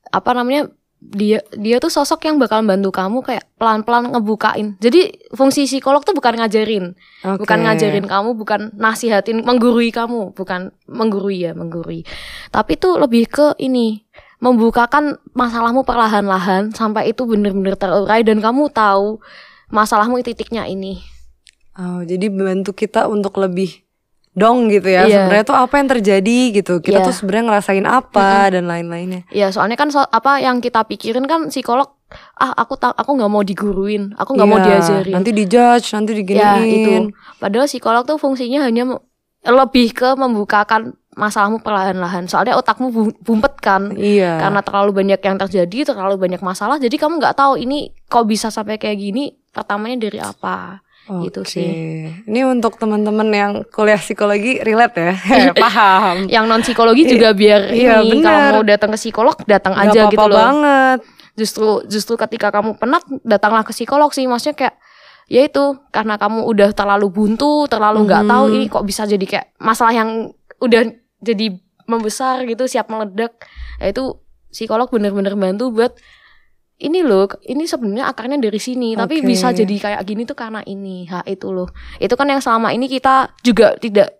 apa 0.08 0.30
namanya 0.32 0.72
dia 1.00 1.40
dia 1.56 1.80
tuh 1.80 1.88
sosok 1.88 2.28
yang 2.28 2.36
bakal 2.36 2.60
bantu 2.60 2.92
kamu 2.92 3.24
kayak 3.24 3.44
pelan-pelan 3.56 4.12
ngebukain. 4.12 4.76
Jadi 4.78 5.32
fungsi 5.32 5.64
psikolog 5.64 6.04
tuh 6.04 6.12
bukan 6.12 6.36
ngajarin, 6.36 6.92
Oke. 7.24 7.44
bukan 7.44 7.58
ngajarin 7.64 8.04
kamu, 8.04 8.36
bukan 8.36 8.60
nasihatin, 8.76 9.40
menggurui 9.40 9.88
kamu, 9.90 10.36
bukan 10.36 10.70
menggurui 10.84 11.48
ya, 11.48 11.56
menggurui. 11.56 12.04
Tapi 12.52 12.76
tuh 12.76 13.00
lebih 13.00 13.26
ke 13.32 13.56
ini 13.58 14.04
membukakan 14.40 15.20
masalahmu 15.36 15.84
perlahan-lahan 15.84 16.72
sampai 16.72 17.12
itu 17.12 17.28
bener-bener 17.28 17.76
terurai 17.76 18.24
dan 18.24 18.40
kamu 18.40 18.72
tahu 18.72 19.20
masalahmu 19.72 20.20
titiknya 20.20 20.68
ini. 20.68 21.00
Oh, 21.80 22.04
jadi 22.04 22.28
bantu 22.28 22.76
kita 22.76 23.08
untuk 23.08 23.40
lebih 23.40 23.84
dong 24.40 24.66
gitu 24.66 24.88
ya. 24.88 25.04
Iya. 25.04 25.28
Sebenarnya 25.28 25.44
tuh 25.44 25.54
apa 25.54 25.74
yang 25.76 25.88
terjadi 25.90 26.38
gitu. 26.52 26.74
Kita 26.78 26.98
Iya. 26.98 27.06
tuh 27.06 27.14
sebenarnya 27.14 27.44
ngerasain 27.46 27.84
apa 27.84 28.48
dan 28.48 28.64
lain-lainnya. 28.64 29.28
Ya 29.28 29.48
soalnya 29.48 29.76
kan 29.76 29.88
so- 29.88 30.02
apa 30.02 30.40
yang 30.40 30.58
kita 30.58 30.80
pikirin 30.82 31.24
kan 31.24 31.46
psikolog 31.46 31.92
ah 32.34 32.56
aku 32.56 32.74
tak 32.74 32.90
aku 32.92 33.14
nggak 33.14 33.28
mau 33.28 33.40
diguruin, 33.40 34.10
aku 34.16 34.34
nggak 34.34 34.48
mau 34.48 34.58
Iya, 34.58 34.66
diajarin. 34.80 35.14
Nanti 35.14 35.30
dijudge, 35.30 35.86
nanti 35.92 36.12
diginiin. 36.12 36.42
Ya 36.42 36.56
itu. 36.58 36.92
Padahal 37.38 37.66
psikolog 37.66 38.02
tuh 38.02 38.16
fungsinya 38.16 38.64
hanya 38.64 38.98
lebih 39.42 39.92
ke 39.92 40.08
membukakan 40.14 40.92
masalahmu 41.12 41.60
perlahan-lahan. 41.60 42.26
Soalnya 42.26 42.56
otakmu 42.56 42.88
bu- 42.88 43.16
bumpet 43.20 43.54
kan. 43.58 43.92
Iya. 43.92 44.38
Karena 44.38 44.60
terlalu 44.60 44.90
banyak 44.96 45.20
yang 45.20 45.36
terjadi, 45.38 45.78
terlalu 45.86 46.18
banyak 46.18 46.40
masalah. 46.40 46.76
Jadi 46.76 46.96
kamu 46.96 47.18
nggak 47.18 47.36
tahu 47.36 47.56
ini 47.56 47.78
kok 48.04 48.24
bisa 48.24 48.48
sampai 48.48 48.76
kayak 48.76 48.98
gini. 48.98 49.30
Pertamanya 49.50 50.06
dari 50.06 50.18
apa? 50.18 50.78
Gitu 51.08 51.40
Oke. 51.42 51.50
sih. 51.50 51.70
Ini 52.28 52.40
untuk 52.46 52.78
teman-teman 52.78 53.28
yang 53.32 53.52
kuliah 53.72 53.98
psikologi 53.98 54.62
relate 54.62 54.94
ya. 55.00 55.14
Paham. 55.64 56.30
Yang 56.30 56.44
non 56.46 56.62
psikologi 56.62 57.02
juga 57.08 57.34
biar 57.34 57.74
iya, 57.74 58.04
ini 58.04 58.20
bener. 58.20 58.26
kalau 58.26 58.40
mau 58.60 58.62
datang 58.62 58.90
ke 58.94 58.98
psikolog 59.00 59.36
datang 59.48 59.74
Gak 59.74 59.90
aja 59.90 60.00
apa-apa 60.06 60.12
gitu 60.14 60.26
loh. 60.30 60.38
banget. 60.38 60.98
Justru 61.34 61.68
justru 61.90 62.14
ketika 62.14 62.54
kamu 62.54 62.78
penat 62.78 63.02
datanglah 63.26 63.66
ke 63.66 63.72
psikolog 63.74 64.10
sih. 64.14 64.28
Maksudnya 64.30 64.54
kayak 64.54 64.74
ya 65.30 65.42
itu 65.46 65.64
karena 65.90 66.14
kamu 66.14 66.46
udah 66.46 66.70
terlalu 66.74 67.06
buntu, 67.10 67.66
terlalu 67.66 68.06
nggak 68.06 68.24
tahu 68.26 68.44
ini 68.54 68.66
kok 68.70 68.84
bisa 68.86 69.02
jadi 69.06 69.24
kayak 69.26 69.46
masalah 69.58 69.94
yang 69.94 70.30
udah 70.62 70.90
jadi 71.22 71.58
membesar 71.90 72.46
gitu, 72.46 72.70
siap 72.70 72.86
meledak. 72.86 73.34
Ya 73.82 73.90
itu 73.90 74.14
psikolog 74.50 74.90
bener-bener 74.90 75.34
bantu 75.34 75.74
buat 75.74 75.94
ini 76.80 77.04
loh, 77.04 77.28
ini 77.44 77.68
sebenarnya 77.68 78.08
akarnya 78.08 78.40
dari 78.40 78.56
sini, 78.56 78.96
tapi 78.96 79.20
Oke. 79.20 79.28
bisa 79.28 79.52
jadi 79.52 79.76
kayak 79.76 80.02
gini 80.08 80.24
tuh 80.24 80.32
karena 80.32 80.64
ini. 80.64 81.04
Ha, 81.12 81.20
itu 81.28 81.52
loh. 81.52 81.68
Itu 82.00 82.16
kan 82.16 82.32
yang 82.32 82.40
selama 82.40 82.72
ini 82.72 82.88
kita 82.88 83.36
juga 83.44 83.76
tidak 83.76 84.16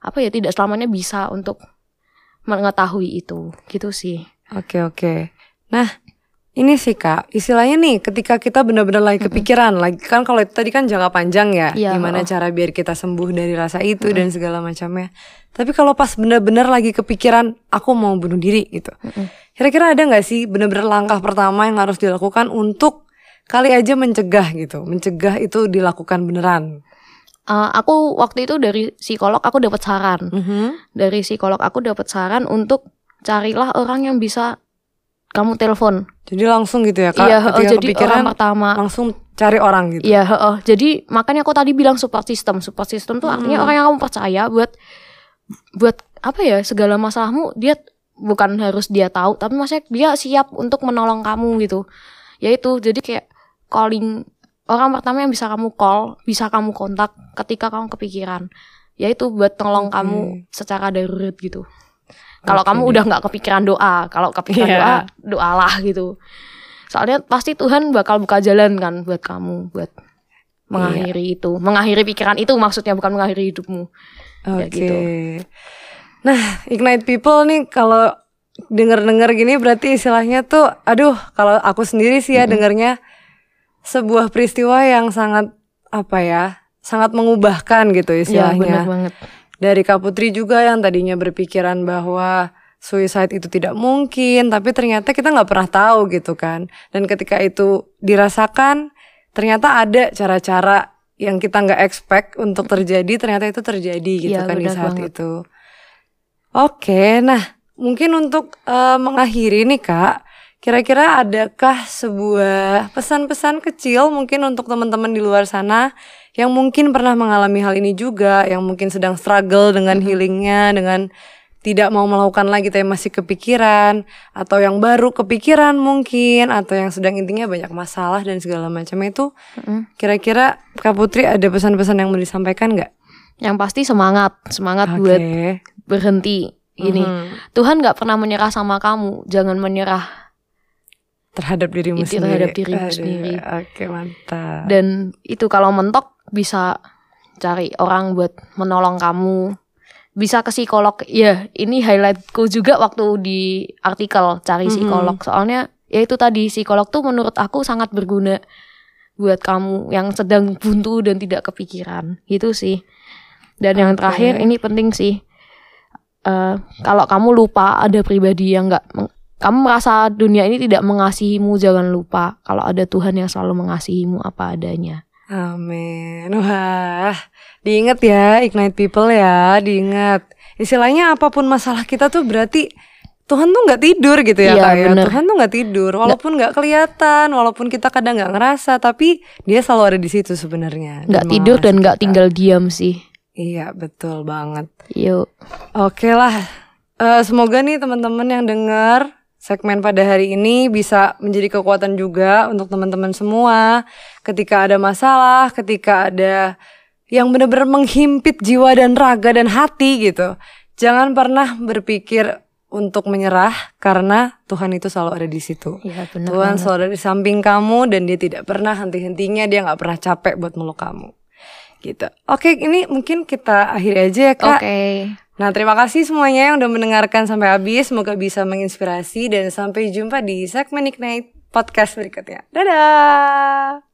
apa 0.00 0.24
ya, 0.24 0.32
tidak 0.32 0.56
selamanya 0.56 0.88
bisa 0.88 1.28
untuk 1.28 1.60
mengetahui 2.48 3.20
itu. 3.20 3.52
Gitu 3.68 3.92
sih. 3.92 4.24
Oke 4.56 4.80
oke. 4.80 5.30
Nah 5.68 6.00
ini 6.56 6.80
sih 6.80 6.96
kak, 6.96 7.28
istilahnya 7.36 7.76
nih 7.76 8.00
ketika 8.00 8.40
kita 8.40 8.64
benar-benar 8.64 9.04
lagi 9.04 9.28
kepikiran, 9.28 9.76
lagi 9.76 10.00
kan 10.00 10.24
kalau 10.24 10.40
itu 10.40 10.56
tadi 10.56 10.72
kan 10.72 10.88
jangka 10.88 11.12
panjang 11.12 11.52
ya, 11.52 11.76
Iya, 11.76 11.92
gimana 12.00 12.24
cara 12.24 12.48
biar 12.48 12.72
kita 12.72 12.96
sembuh 12.96 13.28
dari 13.28 13.52
rasa 13.52 13.84
itu 13.84 14.08
dan 14.16 14.32
segala 14.32 14.64
macamnya. 14.64 15.12
Tapi 15.52 15.76
kalau 15.76 15.92
pas 15.92 16.16
benar-benar 16.16 16.64
lagi 16.72 16.96
kepikiran, 16.96 17.52
aku 17.68 17.92
mau 17.92 18.16
bunuh 18.16 18.40
diri 18.40 18.64
gitu. 18.72 18.88
Kira-kira 19.56 19.96
ada 19.96 20.02
nggak 20.04 20.24
sih 20.24 20.44
benar-benar 20.44 20.84
langkah 20.84 21.18
pertama 21.24 21.64
yang 21.64 21.80
harus 21.80 21.96
dilakukan 21.96 22.52
untuk 22.52 23.08
kali 23.48 23.72
aja 23.72 23.96
mencegah 23.96 24.52
gitu, 24.52 24.84
mencegah 24.84 25.40
itu 25.40 25.64
dilakukan 25.64 26.28
beneran. 26.28 26.84
Eh, 27.46 27.68
aku 27.72 28.18
waktu 28.18 28.44
itu 28.44 28.58
dari 28.58 28.90
psikolog 28.98 29.40
aku 29.40 29.62
dapat 29.62 29.80
saran. 29.80 30.28
Mhm. 30.28 30.92
Dari 30.92 31.22
psikolog 31.22 31.56
aku 31.62 31.78
dapat 31.80 32.04
saran 32.10 32.44
untuk 32.44 32.90
carilah 33.22 33.72
orang 33.78 34.04
yang 34.04 34.16
bisa 34.18 34.58
kamu 35.30 35.56
telepon. 35.56 36.10
Jadi 36.26 36.42
langsung 36.42 36.82
gitu 36.82 37.06
ya 37.06 37.14
kak, 37.14 37.22
Iya, 37.22 37.38
heeh, 37.38 37.64
jadi 37.70 37.86
orang 38.02 38.34
pertama. 38.34 38.68
langsung 38.74 39.14
cari 39.38 39.62
orang 39.62 39.94
gitu. 39.94 40.04
Iya, 40.10 40.26
heeh. 40.26 40.54
Jadi 40.66 40.88
makanya 41.06 41.46
aku 41.46 41.54
tadi 41.54 41.70
bilang 41.70 41.94
support 41.96 42.26
system. 42.26 42.58
Support 42.58 42.88
system 42.90 43.22
tuh 43.22 43.30
artinya 43.30 43.62
orang 43.62 43.74
yang 43.78 43.86
kamu 43.94 43.98
percaya 44.02 44.42
buat 44.50 44.74
buat 45.78 46.02
apa 46.26 46.40
ya 46.42 46.58
segala 46.66 46.98
masalahmu 46.98 47.54
dia 47.54 47.78
bukan 48.16 48.56
harus 48.58 48.88
dia 48.88 49.12
tahu, 49.12 49.36
tapi 49.36 49.54
maksudnya 49.54 49.84
dia 49.92 50.08
siap 50.16 50.52
untuk 50.56 50.82
menolong 50.82 51.20
kamu 51.20 51.60
gitu. 51.64 51.84
Yaitu 52.40 52.80
jadi 52.80 53.00
kayak 53.00 53.26
calling 53.68 54.24
orang 54.66 54.96
pertama 54.98 55.22
yang 55.22 55.30
bisa 55.30 55.46
kamu 55.46 55.72
call, 55.76 56.16
bisa 56.24 56.48
kamu 56.48 56.72
kontak 56.72 57.12
ketika 57.36 57.68
kamu 57.68 57.92
kepikiran. 57.92 58.48
Yaitu 58.96 59.28
buat 59.28 59.60
nolong 59.60 59.92
Oke. 59.92 59.94
kamu 60.00 60.18
secara 60.48 60.88
darurat 60.88 61.36
gitu. 61.36 61.68
Kalau 62.46 62.62
kamu 62.62 62.82
udah 62.94 63.02
nggak 63.04 63.22
kepikiran 63.26 63.62
doa, 63.66 64.06
kalau 64.08 64.30
kepikiran 64.30 64.70
Iya. 64.70 64.80
doa, 64.80 64.96
doalah 65.36 65.74
gitu. 65.82 66.16
Soalnya 66.86 67.18
pasti 67.20 67.58
Tuhan 67.58 67.90
bakal 67.90 68.22
buka 68.22 68.38
jalan 68.38 68.78
kan 68.78 69.02
buat 69.02 69.18
kamu, 69.18 69.74
buat 69.74 69.90
mengakhiri 70.70 71.34
Iya. 71.34 71.34
itu, 71.42 71.50
mengakhiri 71.58 72.02
pikiran 72.06 72.38
itu 72.38 72.54
maksudnya 72.54 72.94
bukan 72.94 73.18
mengakhiri 73.18 73.50
hidupmu. 73.50 73.90
Oke. 74.46 74.62
Ya 74.62 74.66
gitu. 74.70 74.96
Nah, 76.26 76.40
ignite 76.66 77.06
people 77.06 77.46
nih 77.46 77.70
kalau 77.70 78.10
denger-denger 78.66 79.30
gini 79.32 79.54
berarti 79.56 79.94
istilahnya 79.94 80.42
tuh 80.42 80.66
aduh, 80.82 81.14
kalau 81.32 81.60
aku 81.60 81.84
sendiri 81.84 82.18
sih 82.18 82.34
ya 82.34 82.44
dengernya 82.44 82.98
sebuah 83.82 84.28
peristiwa 84.28 84.82
yang 84.82 85.08
sangat 85.10 85.54
apa 85.88 86.18
ya? 86.20 86.44
sangat 86.82 87.10
mengubahkan 87.10 87.90
gitu 87.90 88.14
Iya 88.14 88.22
istilahnya. 88.22 88.62
benar 88.62 88.86
banget. 88.86 89.12
Dari 89.58 89.82
Kak 89.82 89.98
Putri 89.98 90.30
juga 90.30 90.62
yang 90.62 90.78
tadinya 90.78 91.18
berpikiran 91.18 91.82
bahwa 91.82 92.54
suicide 92.78 93.34
itu 93.34 93.50
tidak 93.50 93.74
mungkin, 93.74 94.54
tapi 94.54 94.70
ternyata 94.70 95.10
kita 95.10 95.34
nggak 95.34 95.50
pernah 95.50 95.66
tahu 95.66 96.06
gitu 96.06 96.38
kan. 96.38 96.70
Dan 96.94 97.10
ketika 97.10 97.42
itu 97.42 97.90
dirasakan, 97.98 98.94
ternyata 99.34 99.82
ada 99.82 100.14
cara-cara 100.14 100.94
yang 101.18 101.42
kita 101.42 101.66
nggak 101.66 101.80
expect 101.82 102.38
untuk 102.38 102.70
terjadi, 102.70 103.18
ternyata 103.18 103.50
itu 103.50 103.58
terjadi 103.58 104.12
gitu 104.22 104.38
Iya, 104.38 104.46
kan 104.46 104.54
di 104.54 104.70
saat 104.70 104.94
banget. 104.94 105.10
itu. 105.10 105.30
Oke, 106.56 107.20
nah 107.20 107.52
mungkin 107.76 108.16
untuk 108.16 108.56
eh, 108.64 108.96
mengakhiri 108.96 109.68
nih 109.68 109.76
kak, 109.76 110.24
kira-kira 110.64 111.20
adakah 111.20 111.84
sebuah 111.84 112.96
pesan-pesan 112.96 113.60
kecil 113.60 114.08
mungkin 114.08 114.40
untuk 114.40 114.64
teman-teman 114.64 115.12
di 115.12 115.20
luar 115.20 115.44
sana 115.44 115.92
yang 116.32 116.48
mungkin 116.48 116.96
pernah 116.96 117.12
mengalami 117.12 117.60
hal 117.60 117.76
ini 117.76 117.92
juga, 117.92 118.48
yang 118.48 118.64
mungkin 118.64 118.88
sedang 118.88 119.20
struggle 119.20 119.76
dengan 119.76 120.00
healingnya, 120.00 120.72
dengan 120.72 121.12
tidak 121.60 121.92
mau 121.92 122.08
melakukan 122.08 122.48
lagi 122.48 122.72
tapi 122.72 122.88
masih 122.88 123.12
kepikiran, 123.12 124.08
atau 124.32 124.56
yang 124.56 124.80
baru 124.80 125.12
kepikiran 125.12 125.76
mungkin, 125.76 126.48
atau 126.48 126.72
yang 126.72 126.88
sedang 126.88 127.20
intinya 127.20 127.44
banyak 127.44 127.68
masalah 127.68 128.24
dan 128.24 128.40
segala 128.40 128.72
macam 128.72 128.96
itu, 129.04 129.36
Mm-mm. 129.60 129.92
kira-kira 130.00 130.56
Kak 130.80 130.96
Putri 130.96 131.28
ada 131.28 131.44
pesan-pesan 131.52 132.00
yang 132.00 132.08
mau 132.08 132.16
disampaikan 132.16 132.72
nggak? 132.72 132.95
Yang 133.36 133.56
pasti 133.58 133.80
semangat, 133.82 134.32
semangat 134.48 134.88
Oke. 134.96 135.00
buat 135.00 135.20
berhenti. 135.84 136.50
Ini 136.74 137.00
Mhm. 137.00 137.52
Tuhan 137.52 137.80
nggak 137.80 137.96
pernah 137.96 138.16
menyerah 138.16 138.48
sama 138.48 138.76
kamu, 138.76 139.24
jangan 139.26 139.56
menyerah. 139.56 140.26
terhadap 141.32 141.68
dirimu 141.68 142.00
Itu 142.00 142.16
sendiri. 142.16 142.24
terhadap 142.24 142.50
dirimu 142.56 142.80
Aduh, 142.80 142.96
sendiri. 142.96 143.34
Oke 143.36 143.84
mantap. 143.86 144.72
Dan 144.72 144.84
itu 145.20 145.44
kalau 145.46 145.68
mentok 145.68 146.16
bisa 146.32 146.80
cari 147.36 147.68
orang 147.76 148.16
buat 148.16 148.32
menolong 148.56 148.96
kamu. 148.96 149.52
Bisa 150.16 150.40
ke 150.40 150.48
psikolog. 150.48 150.96
Ya, 151.04 151.44
ini 151.52 151.84
highlightku 151.84 152.48
juga 152.48 152.80
waktu 152.80 153.20
di 153.20 153.40
artikel 153.84 154.40
cari 154.40 154.64
Mhm. 154.64 154.72
psikolog. 154.72 155.16
Soalnya 155.20 155.68
ya 155.92 156.00
itu 156.00 156.16
tadi 156.16 156.48
psikolog 156.48 156.88
tuh 156.88 157.04
menurut 157.04 157.36
aku 157.36 157.60
sangat 157.60 157.92
berguna 157.92 158.40
buat 159.14 159.36
kamu 159.36 159.92
yang 159.92 160.16
sedang 160.16 160.56
buntu 160.56 161.04
dan 161.04 161.20
tidak 161.20 161.44
kepikiran. 161.44 162.16
Gitu 162.24 162.56
sih. 162.56 162.80
Dan 163.56 163.74
yang 163.80 163.90
Oke. 163.96 164.04
terakhir 164.04 164.36
ini 164.40 164.60
penting 164.60 164.92
sih. 164.92 165.20
Eh, 166.26 166.54
kalau 166.82 167.04
kamu 167.06 167.28
lupa 167.32 167.78
ada 167.78 168.02
pribadi 168.02 168.50
yang 168.52 168.66
nggak 168.66 168.82
kamu 169.36 169.58
merasa 169.62 170.08
dunia 170.08 170.48
ini 170.48 170.56
tidak 170.56 170.80
mengasihimu 170.80 171.60
jangan 171.60 171.92
lupa 171.92 172.40
kalau 172.40 172.64
ada 172.64 172.88
Tuhan 172.88 173.14
yang 173.20 173.28
selalu 173.28 173.62
mengasihimu 173.68 174.24
apa 174.24 174.56
adanya. 174.56 175.06
Amin. 175.30 176.30
Wah, 176.34 177.14
diingat 177.62 177.98
ya, 178.02 178.42
ignite 178.42 178.74
people 178.78 179.10
ya, 179.10 179.58
diingat. 179.58 180.22
Istilahnya 180.56 181.14
apa 181.14 181.28
pun 181.28 181.44
masalah 181.50 181.82
kita 181.82 182.08
tuh 182.08 182.22
berarti 182.22 182.70
Tuhan 183.26 183.50
tuh 183.50 183.62
nggak 183.66 183.82
tidur 183.82 184.22
gitu 184.22 184.38
ya 184.38 184.54
Iya, 184.54 184.62
kak 184.62 184.74
ya. 184.78 184.86
bener. 184.86 185.04
Tuhan 185.10 185.22
tuh 185.26 185.34
nggak 185.34 185.54
tidur, 185.54 185.92
walaupun 185.98 186.30
nggak 186.38 186.52
kelihatan, 186.54 187.26
walaupun 187.34 187.66
kita 187.66 187.90
kadang 187.90 188.14
nggak 188.22 188.30
ngerasa, 188.38 188.78
tapi 188.78 189.18
Dia 189.42 189.66
selalu 189.66 189.82
ada 189.94 189.98
di 189.98 190.06
situ 190.06 190.38
sebenarnya. 190.38 191.10
Nggak 191.10 191.26
tidur 191.26 191.58
dan 191.58 191.82
nggak 191.82 191.98
tinggal 191.98 192.30
diam 192.30 192.70
sih. 192.70 193.02
Iya, 193.36 193.76
betul 193.76 194.24
banget. 194.24 194.66
Yuk. 194.96 195.28
Oke 195.76 196.08
lah, 196.16 196.32
Eh, 196.96 197.22
semoga 197.28 197.60
nih 197.60 197.76
teman-teman 197.76 198.24
yang 198.24 198.48
dengar 198.48 199.12
segmen 199.36 199.84
pada 199.84 200.00
hari 200.00 200.32
ini 200.32 200.72
bisa 200.72 201.12
menjadi 201.20 201.60
kekuatan 201.60 201.92
juga 201.92 202.48
untuk 202.48 202.72
teman-teman 202.72 203.12
semua. 203.12 203.84
Ketika 204.24 204.64
ada 204.64 204.80
masalah, 204.80 205.52
ketika 205.52 206.08
ada 206.08 206.56
yang 207.12 207.28
benar-benar 207.28 207.68
menghimpit 207.68 208.40
jiwa 208.40 208.72
dan 208.72 208.96
raga 208.96 209.36
dan 209.36 209.44
hati 209.44 210.08
gitu, 210.08 210.40
jangan 210.80 211.12
pernah 211.12 211.52
berpikir 211.60 212.40
untuk 212.72 213.12
menyerah 213.12 213.76
karena 213.76 214.40
Tuhan 214.48 214.72
itu 214.72 214.88
selalu 214.88 215.20
ada 215.20 215.28
di 215.28 215.40
situ. 215.44 215.76
Iya 215.84 216.08
benar. 216.08 216.28
Tuhan 216.32 216.52
banget. 216.56 216.60
selalu 216.64 216.76
ada 216.80 216.88
di 216.96 217.00
samping 217.00 217.38
kamu 217.44 217.78
dan 217.92 218.08
dia 218.08 218.16
tidak 218.16 218.42
pernah 218.48 218.72
henti-hentinya 218.72 219.44
dia 219.44 219.68
nggak 219.68 219.78
pernah 219.78 220.00
capek 220.00 220.40
buat 220.40 220.56
meluk 220.56 220.80
kamu. 220.80 221.12
Gitu. 221.80 222.06
Oke, 222.26 222.56
ini 222.56 222.88
mungkin 222.88 223.24
kita 223.28 223.76
akhiri 223.76 224.10
aja 224.10 224.22
ya 224.32 224.34
kak. 224.34 224.60
Oke. 224.60 224.78
Nah, 225.36 225.52
terima 225.52 225.76
kasih 225.76 226.08
semuanya 226.08 226.48
yang 226.50 226.56
udah 226.56 226.70
mendengarkan 226.72 227.28
sampai 227.28 227.52
habis. 227.52 227.92
Semoga 227.92 228.16
bisa 228.16 228.48
menginspirasi 228.48 229.28
dan 229.28 229.52
sampai 229.52 229.92
jumpa 229.92 230.24
di 230.24 230.48
segmen 230.48 230.88
Ignite 230.88 231.36
podcast 231.52 231.96
berikutnya. 232.00 232.48
Dadah. 232.52 233.85